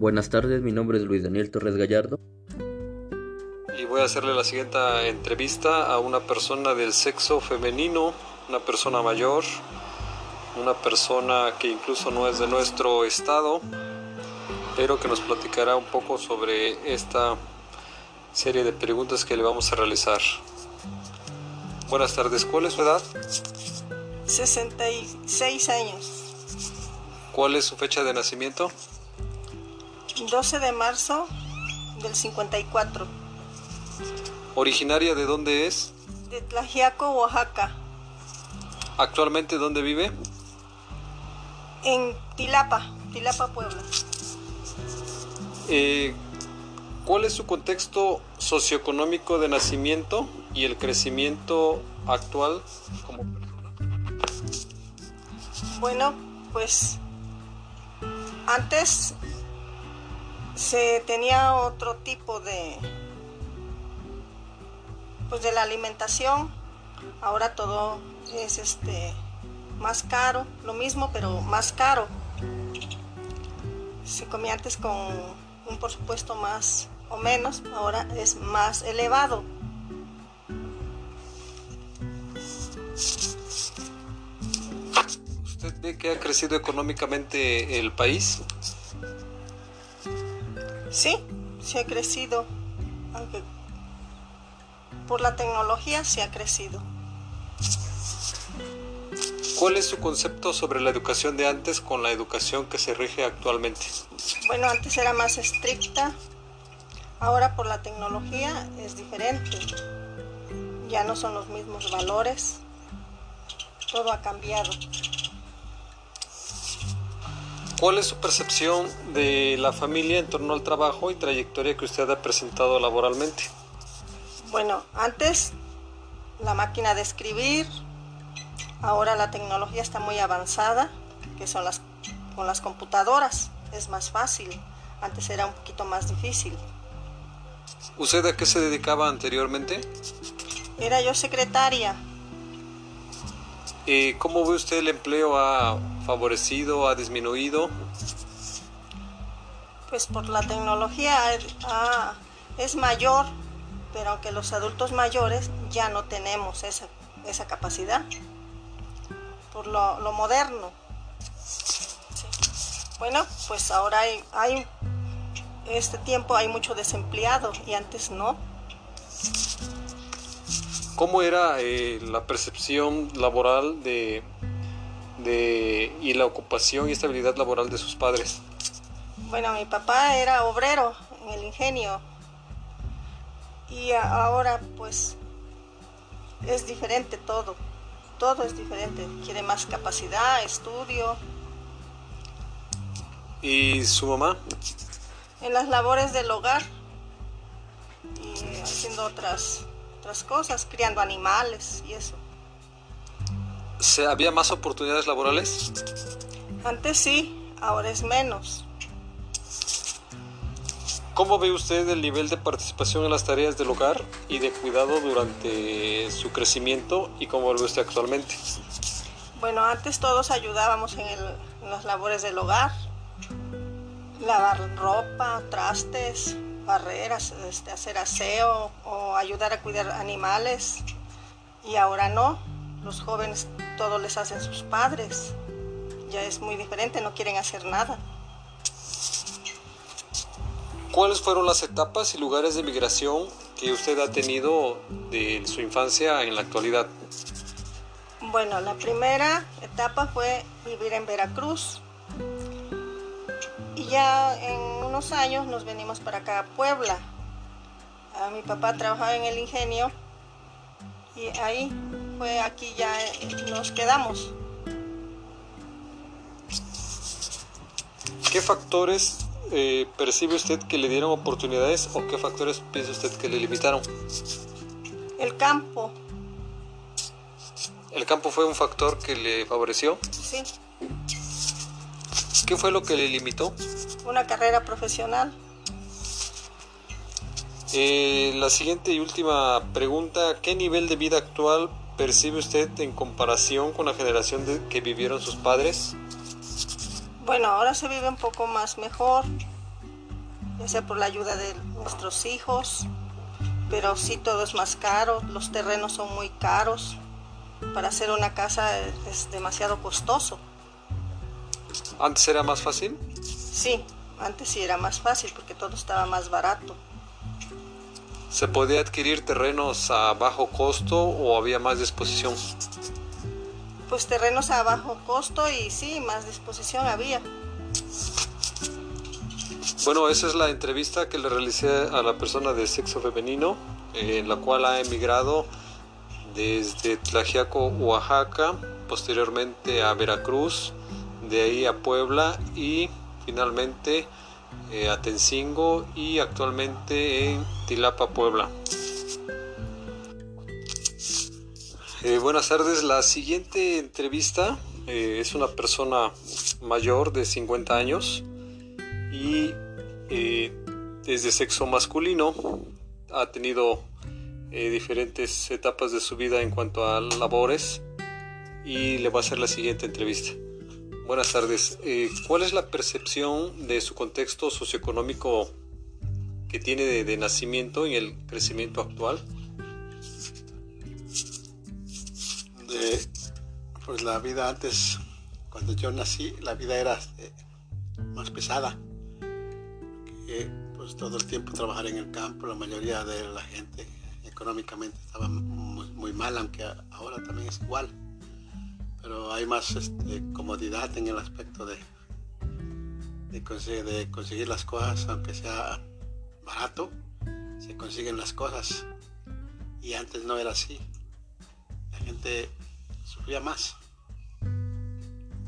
[0.00, 2.18] Buenas tardes, mi nombre es Luis Daniel Torres Gallardo.
[3.78, 8.14] Y voy a hacerle la siguiente entrevista a una persona del sexo femenino,
[8.48, 9.44] una persona mayor,
[10.58, 13.60] una persona que incluso no es de nuestro estado,
[14.74, 17.36] pero que nos platicará un poco sobre esta
[18.32, 20.22] serie de preguntas que le vamos a realizar.
[21.90, 23.02] Buenas tardes, ¿cuál es su edad?
[24.24, 26.32] 66 años.
[27.32, 28.72] ¿Cuál es su fecha de nacimiento?
[30.28, 31.26] 12 de marzo
[32.02, 33.06] del 54.
[34.54, 35.92] ¿Originaria de dónde es?
[36.28, 37.74] De Tlajiaco, Oaxaca.
[38.98, 40.12] ¿Actualmente dónde vive?
[41.84, 43.80] En Tilapa, Tilapa, Puebla.
[45.68, 46.14] Eh,
[47.06, 52.62] ¿Cuál es su contexto socioeconómico de nacimiento y el crecimiento actual
[53.06, 53.72] como persona?
[55.80, 56.14] Bueno,
[56.52, 56.98] pues
[58.46, 59.14] antes
[60.60, 62.76] se tenía otro tipo de
[65.30, 66.52] pues de la alimentación.
[67.22, 67.98] Ahora todo
[68.34, 69.14] es este
[69.78, 72.06] más caro lo mismo pero más caro.
[74.04, 74.92] Se comía antes con
[75.66, 79.42] un por supuesto más o menos ahora es más elevado.
[85.42, 88.42] ¿Usted ve que ha crecido económicamente el país?
[90.90, 91.16] Sí,
[91.62, 92.46] sí ha crecido,
[93.14, 93.42] aunque
[95.06, 96.82] por la tecnología sí ha crecido.
[99.58, 103.24] ¿Cuál es su concepto sobre la educación de antes con la educación que se rige
[103.24, 103.82] actualmente?
[104.46, 106.12] Bueno, antes era más estricta,
[107.20, 109.58] ahora por la tecnología es diferente.
[110.88, 112.60] Ya no son los mismos valores,
[113.92, 114.70] todo ha cambiado.
[117.80, 122.10] ¿Cuál es su percepción de la familia en torno al trabajo y trayectoria que usted
[122.10, 123.44] ha presentado laboralmente?
[124.50, 125.52] Bueno, antes
[126.44, 127.66] la máquina de escribir,
[128.82, 130.90] ahora la tecnología está muy avanzada,
[131.38, 131.80] que son las
[132.36, 134.60] con las computadoras, es más fácil.
[135.00, 136.54] Antes era un poquito más difícil.
[137.96, 139.80] ¿Usted a qué se dedicaba anteriormente?
[140.78, 141.96] Era yo secretaria.
[143.86, 145.36] Eh, ¿Cómo ve usted el empleo?
[145.38, 146.88] ¿Ha favorecido?
[146.88, 147.70] ¿Ha disminuido?
[149.88, 151.16] Pues por la tecnología
[151.64, 152.12] ah,
[152.58, 153.26] es mayor,
[153.92, 156.86] pero aunque los adultos mayores ya no tenemos esa,
[157.26, 158.04] esa capacidad,
[159.52, 160.70] por lo, lo moderno.
[162.98, 164.66] Bueno, pues ahora hay, hay,
[165.66, 168.36] este tiempo hay mucho desempleado y antes no.
[170.96, 174.22] ¿Cómo era eh, la percepción laboral de,
[175.18, 178.40] de, y la ocupación y estabilidad laboral de sus padres?
[179.28, 182.00] Bueno, mi papá era obrero en el ingenio
[183.70, 185.16] y ahora pues
[186.46, 187.54] es diferente todo,
[188.18, 191.16] todo es diferente, quiere más capacidad, estudio.
[193.42, 194.36] ¿Y su mamá?
[195.40, 196.62] En las labores del hogar
[198.22, 199.64] y haciendo otras
[200.10, 202.14] otras cosas, criando animales y eso.
[203.78, 205.72] ¿Se, ¿Había más oportunidades laborales?
[206.64, 208.64] Antes sí, ahora es menos.
[211.14, 215.00] ¿Cómo ve usted el nivel de participación en las tareas del hogar y de cuidado
[215.00, 218.34] durante su crecimiento y cómo lo ve usted actualmente?
[219.38, 221.20] Bueno, antes todos ayudábamos en, el,
[221.62, 222.72] en las labores del hogar,
[224.20, 226.36] lavar ropa, trastes,
[226.70, 230.78] barreras, este, hacer aseo o ayudar a cuidar animales.
[231.64, 232.38] Y ahora no,
[232.84, 235.34] los jóvenes todo les hacen sus padres.
[236.10, 237.98] Ya es muy diferente, no quieren hacer nada.
[240.92, 243.26] ¿Cuáles fueron las etapas y lugares de migración
[243.58, 244.78] que usted ha tenido
[245.10, 246.86] de su infancia en la actualidad?
[248.20, 251.80] Bueno, la primera etapa fue vivir en Veracruz.
[253.74, 256.98] Y ya en unos años nos venimos para acá a Puebla.
[258.20, 259.90] A mi papá trabajaba en el ingenio
[261.14, 261.72] y ahí
[262.18, 262.92] fue aquí ya
[263.50, 264.32] nos quedamos.
[268.32, 269.18] ¿Qué factores
[269.52, 273.82] eh, percibe usted que le dieron oportunidades o qué factores piensa usted que le limitaron?
[275.20, 275.92] El campo.
[277.92, 279.98] ¿El campo fue un factor que le favoreció?
[280.10, 280.42] Sí.
[282.46, 283.54] ¿Qué fue lo que le limitó?
[284.04, 285.32] Una carrera profesional.
[287.72, 293.72] Eh, la siguiente y última pregunta, ¿qué nivel de vida actual percibe usted en comparación
[293.72, 295.94] con la generación de, que vivieron sus padres?
[297.24, 299.24] Bueno, ahora se vive un poco más mejor,
[300.58, 302.86] ya sea por la ayuda de nuestros hijos,
[303.68, 306.96] pero sí todo es más caro, los terrenos son muy caros,
[307.72, 310.38] para hacer una casa es demasiado costoso.
[312.00, 312.98] ¿Antes era más fácil?
[313.52, 313.82] Sí,
[314.20, 316.76] antes sí era más fácil porque todo estaba más barato.
[318.30, 322.34] ¿Se podía adquirir terrenos a bajo costo o había más disposición?
[323.88, 327.20] Pues terrenos a bajo costo y sí, más disposición había.
[329.84, 333.56] Bueno, esa es la entrevista que le realicé a la persona de sexo femenino,
[333.94, 335.46] en la cual ha emigrado
[336.34, 338.54] desde Tlajiaco, Oaxaca,
[338.88, 340.72] posteriormente a Veracruz,
[341.28, 342.90] de ahí a Puebla y
[343.24, 344.06] finalmente
[344.72, 345.00] eh, a
[345.96, 348.48] y actualmente en Tilapa, Puebla.
[352.02, 356.12] Eh, buenas tardes, la siguiente entrevista eh, es una persona
[356.62, 358.24] mayor de 50 años
[359.12, 359.52] y
[360.08, 362.34] es de sexo masculino,
[363.12, 363.82] ha tenido
[364.50, 367.80] diferentes etapas de su vida en cuanto a labores
[368.64, 370.32] y le va a hacer la siguiente entrevista.
[371.10, 371.76] Buenas tardes.
[371.82, 375.50] Eh, ¿Cuál es la percepción de su contexto socioeconómico
[376.48, 379.18] que tiene de, nacimiento y el crecimiento actual?
[383.84, 385.00] pues la vida antes,
[385.48, 387.32] cuando yo nací, la vida era eh,
[388.14, 388.78] más pesada.
[390.76, 393.84] pues todo el tiempo trabajar en el campo, la mayoría de la gente
[394.22, 396.62] económicamente estaba muy, muy mal, aunque
[396.92, 397.90] ahora también es igual
[399.02, 401.78] pero hay más este, comodidad en el aspecto de,
[403.30, 403.42] de,
[404.10, 405.80] conseguir, las cosas, aunque sea
[406.44, 406.90] barato,
[407.58, 408.86] se consiguen las cosas.
[409.82, 410.78] Y antes no era así.
[411.92, 412.50] La gente
[413.04, 413.76] sufría más.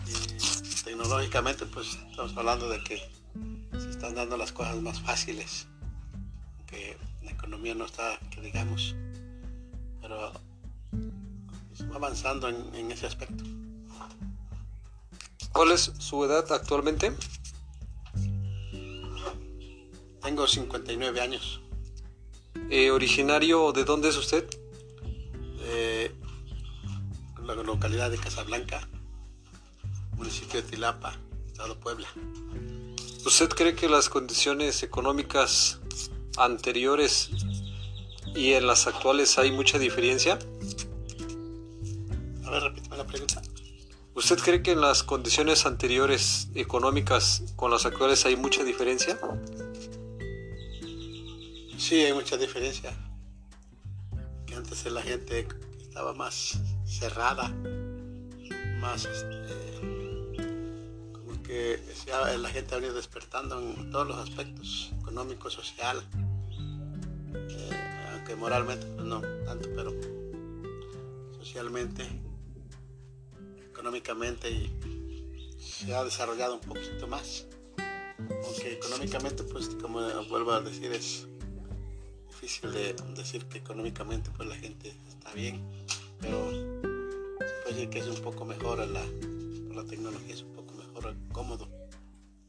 [0.06, 2.98] Y tecnológicamente, pues estamos hablando de que
[3.78, 5.66] se están dando las cosas más fáciles.
[6.66, 8.94] Que la economía no está, que digamos.
[10.00, 10.32] Pero
[11.94, 13.44] avanzando en, ese aspecto.
[15.52, 17.12] ¿Cuál es su edad actualmente?
[20.22, 21.60] Tengo 59 años.
[22.70, 24.48] Eh, ¿Originario de dónde es usted?
[25.58, 26.14] De
[27.44, 28.88] la localidad de Casablanca,
[30.16, 31.16] municipio de Tilapa,
[31.46, 32.08] estado Puebla.
[33.24, 35.80] ¿Usted cree que las condiciones económicas
[36.36, 37.30] anteriores
[38.34, 40.38] y en las actuales hay mucha diferencia?
[44.14, 49.18] ¿Usted cree que en las condiciones anteriores económicas con las actuales hay mucha diferencia?
[51.78, 52.92] Sí, hay mucha diferencia.
[54.44, 55.48] Que antes la gente
[55.80, 57.48] estaba más cerrada,
[58.80, 59.38] más este,
[61.12, 61.80] como que
[62.38, 66.06] la gente ha venido despertando en todos los aspectos, económico, social,
[67.34, 69.90] eh, aunque moralmente pues no tanto, pero
[71.38, 72.06] socialmente
[73.82, 74.70] económicamente
[75.58, 77.46] se ha desarrollado un poquito más.
[78.44, 81.26] Aunque económicamente, pues como vuelvo a decir, es
[82.28, 85.60] difícil de decir que económicamente pues la gente está bien,
[86.20, 89.04] pero se puede decir que es un poco mejor la,
[89.74, 91.68] la tecnología, es un poco mejor cómodo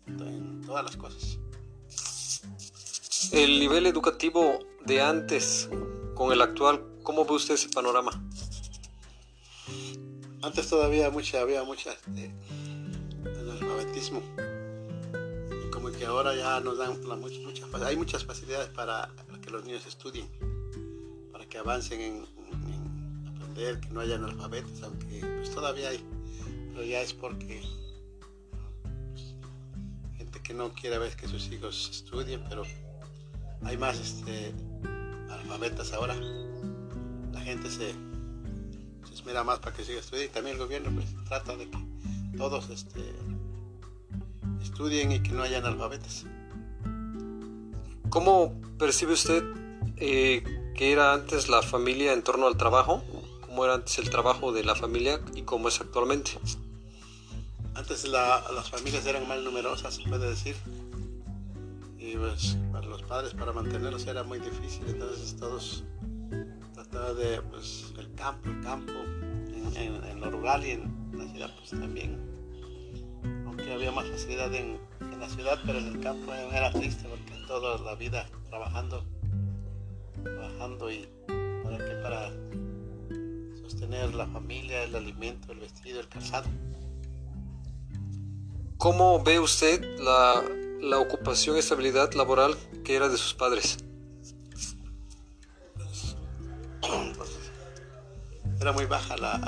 [0.05, 1.39] en todas las cosas.
[3.31, 5.67] El nivel educativo de antes
[6.13, 8.23] con el actual, ¿cómo ve usted ese panorama?
[10.43, 12.29] Antes todavía mucha, había mucha este,
[13.23, 14.21] analfabetismo.
[15.71, 19.09] como que ahora ya nos dan mucha, hay muchas facilidades para
[19.41, 20.27] que los niños estudien,
[21.31, 22.25] para que avancen en,
[23.25, 26.03] aprender, que no haya analfabetos, aunque pues todavía hay,
[26.73, 27.61] pero ya es porque
[29.13, 29.35] pues,
[30.17, 32.63] gente que no quiere ver que sus hijos estudien, pero
[33.63, 34.53] hay más este,
[35.29, 36.15] analfabetas ahora.
[37.31, 37.95] La gente se
[39.25, 41.77] mira más para que siga estudiando y también el gobierno pues trata de que
[42.37, 43.01] todos este,
[44.61, 46.25] estudien y que no haya analfabetas.
[48.09, 49.43] ¿Cómo percibe usted
[49.97, 50.43] eh,
[50.75, 53.03] que era antes la familia en torno al trabajo?
[53.41, 56.31] ¿Cómo era antes el trabajo de la familia y cómo es actualmente?
[57.75, 60.55] Antes las familias eran más numerosas, se puede decir.
[61.97, 65.83] Y pues para los padres, para mantenerlos era muy difícil, entonces todos
[66.93, 68.93] de pues, el campo, el campo,
[69.75, 72.19] en, lo rural y en la ciudad pues también.
[73.45, 74.77] Aunque había más facilidad en,
[75.19, 79.05] la ciudad, pero en el campo era triste porque toda la vida trabajando,
[80.21, 81.07] trabajando y
[81.63, 82.31] para qué para
[83.61, 86.49] sostener la familia, el alimento, el vestido, el calzado.
[88.77, 90.43] ¿Cómo ve usted la,
[90.81, 93.77] la ocupación, estabilidad laboral que era de sus padres?
[98.63, 99.41] Era muy baja la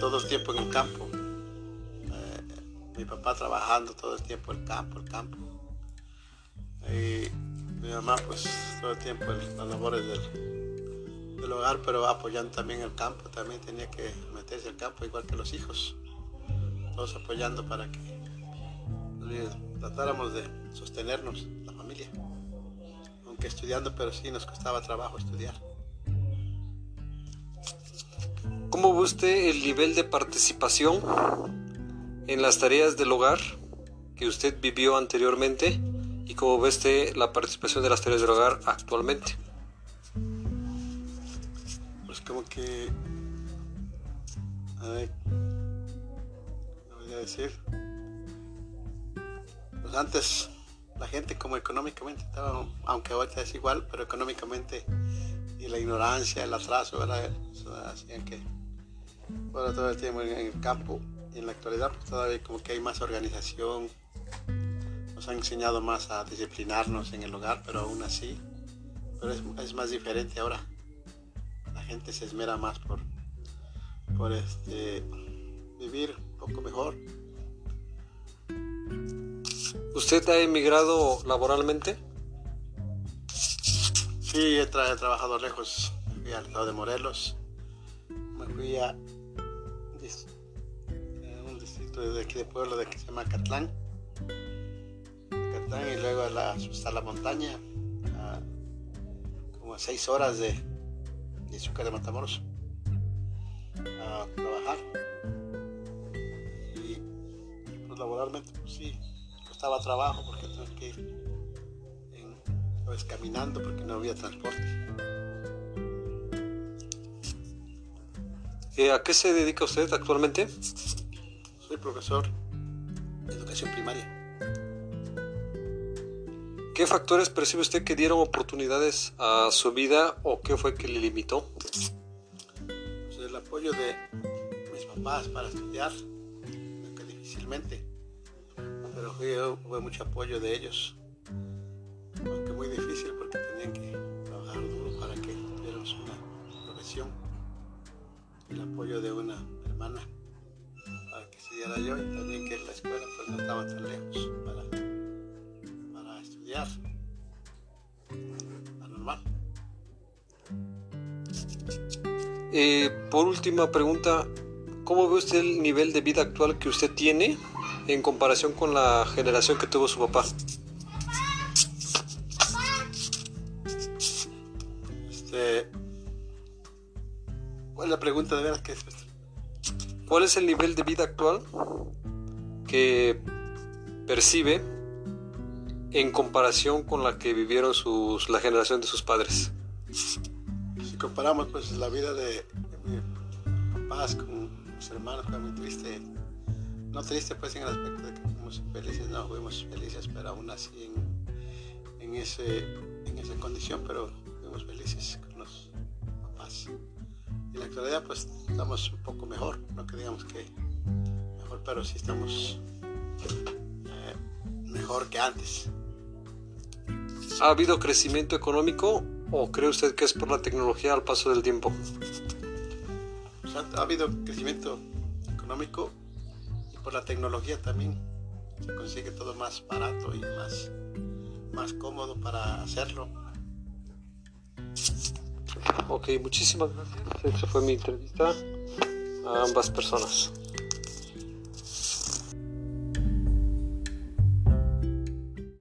[0.00, 1.08] todo el tiempo en el campo.
[1.14, 2.42] Eh,
[2.96, 5.36] mi papá trabajando todo el tiempo el campo, el campo.
[6.88, 7.30] Y
[7.80, 8.48] mi mamá pues
[8.80, 13.30] todo el tiempo en las labores del, del hogar, pero apoyando también el campo.
[13.30, 15.94] También tenía que meterse al campo igual que los hijos.
[16.96, 18.20] Todos apoyando para que
[19.78, 20.42] tratáramos de
[20.74, 22.08] sostenernos, la familia.
[23.24, 25.54] Aunque estudiando, pero sí nos costaba trabajo estudiar.
[28.76, 31.00] ¿Cómo ve usted el nivel de participación
[32.26, 33.38] en las tareas del hogar
[34.16, 35.80] que usted vivió anteriormente
[36.26, 39.34] y cómo ve usted la participación de las tareas del hogar actualmente?
[42.04, 42.90] Pues como que...
[44.82, 45.10] A ver,
[46.98, 47.58] voy a decir?
[49.80, 50.50] Pues antes
[51.00, 54.84] la gente como económicamente estaba, aunque ahorita es igual, pero económicamente
[55.58, 57.30] y la ignorancia, el atraso, ¿verdad?
[57.86, 58.38] hacían que
[59.52, 61.00] todo el tiempo en, el campo.
[61.34, 63.88] Y en la actualidad pues todavía como que hay más organización,
[65.14, 68.40] nos han enseñado más a disciplinarnos en el hogar, pero aún así,
[69.20, 70.60] pero es, es más diferente ahora.
[71.74, 73.00] La gente se esmera más por,
[74.16, 75.02] por este,
[75.78, 76.94] vivir un poco mejor.
[79.94, 81.96] ¿Usted ha emigrado laboralmente?
[84.20, 85.92] Sí, he, tra- he trabajado lejos.
[86.22, 87.36] Fui al estado de Morelos.
[88.08, 88.94] Me fui a
[90.06, 90.26] dis-
[90.88, 93.70] eh, un distrito de aquí de pueblo de que se llama Catlán.
[95.30, 96.56] Catlán y luego a la,
[97.00, 97.58] montaña,
[99.58, 100.52] como a seis horas de,
[101.50, 102.40] de Izúcar de Matamoros
[104.00, 104.78] a trabajar.
[106.76, 106.96] Y
[107.86, 108.98] pues, laboralmente, pues sí,
[109.48, 110.98] costaba trabajo porque tenía que ir
[112.12, 114.62] en- veces caminando porque no había transporte.
[118.76, 120.48] Eh, ¿A qué se dedica usted actualmente?
[121.66, 122.26] Soy profesor
[123.26, 124.06] de educación primaria.
[126.74, 131.00] ¿Qué factores percibe usted que dieron oportunidades a su vida o qué fue que le
[131.00, 131.50] limitó?
[131.58, 131.94] Pues,
[133.18, 133.96] el apoyo de
[134.74, 135.90] mis papás para estudiar,
[136.84, 137.82] aunque difícilmente,
[138.94, 140.96] pero fue, hubo mucho apoyo de ellos,
[148.96, 149.36] De una
[149.66, 150.00] hermana
[151.10, 154.62] para que estudiara yo y también que la escuela pues no estaba tan lejos para,
[155.92, 156.66] para estudiar.
[158.80, 159.22] La normal.
[162.54, 164.26] Eh, por última pregunta,
[164.84, 167.36] ¿cómo ve usted el nivel de vida actual que usted tiene
[167.88, 170.24] en comparación con la generación que tuvo su papá?
[175.10, 175.75] Este, ¿Cuál es
[177.84, 178.84] la pregunta de veras que es?
[180.08, 181.42] ¿Cuál es el nivel de vida actual
[182.66, 183.20] que
[184.06, 184.62] percibe
[185.90, 189.50] en comparación con la que vivieron sus, la generación de sus padres?
[189.90, 192.46] Si comparamos pues la vida de,
[192.84, 196.00] mis papás con mis hermanos fue muy triste.
[196.90, 200.48] No triste pues en el aspecto de que fuimos felices, no fuimos felices, pero aún
[200.48, 200.70] así
[202.00, 202.64] en, en, ese,
[203.04, 205.70] en esa condición, pero fuimos felices con los
[206.22, 206.70] papás.
[207.56, 210.44] En la actualidad pues estamos un poco mejor, no que digamos que
[211.38, 212.60] mejor, pero sí estamos
[213.86, 214.14] eh,
[214.64, 215.70] mejor que antes.
[217.40, 221.42] ¿Ha habido crecimiento económico o cree usted que es por la tecnología al paso del
[221.42, 221.72] tiempo?
[223.50, 224.78] Sea, ha habido crecimiento
[225.32, 225.90] económico
[226.74, 227.98] y por la tecnología también
[228.60, 230.70] se consigue todo más barato y más,
[231.54, 233.08] más cómodo para hacerlo.
[235.88, 237.36] Ok, muchísimas gracias.
[237.36, 238.34] Esa fue mi entrevista
[239.26, 240.32] a ambas personas.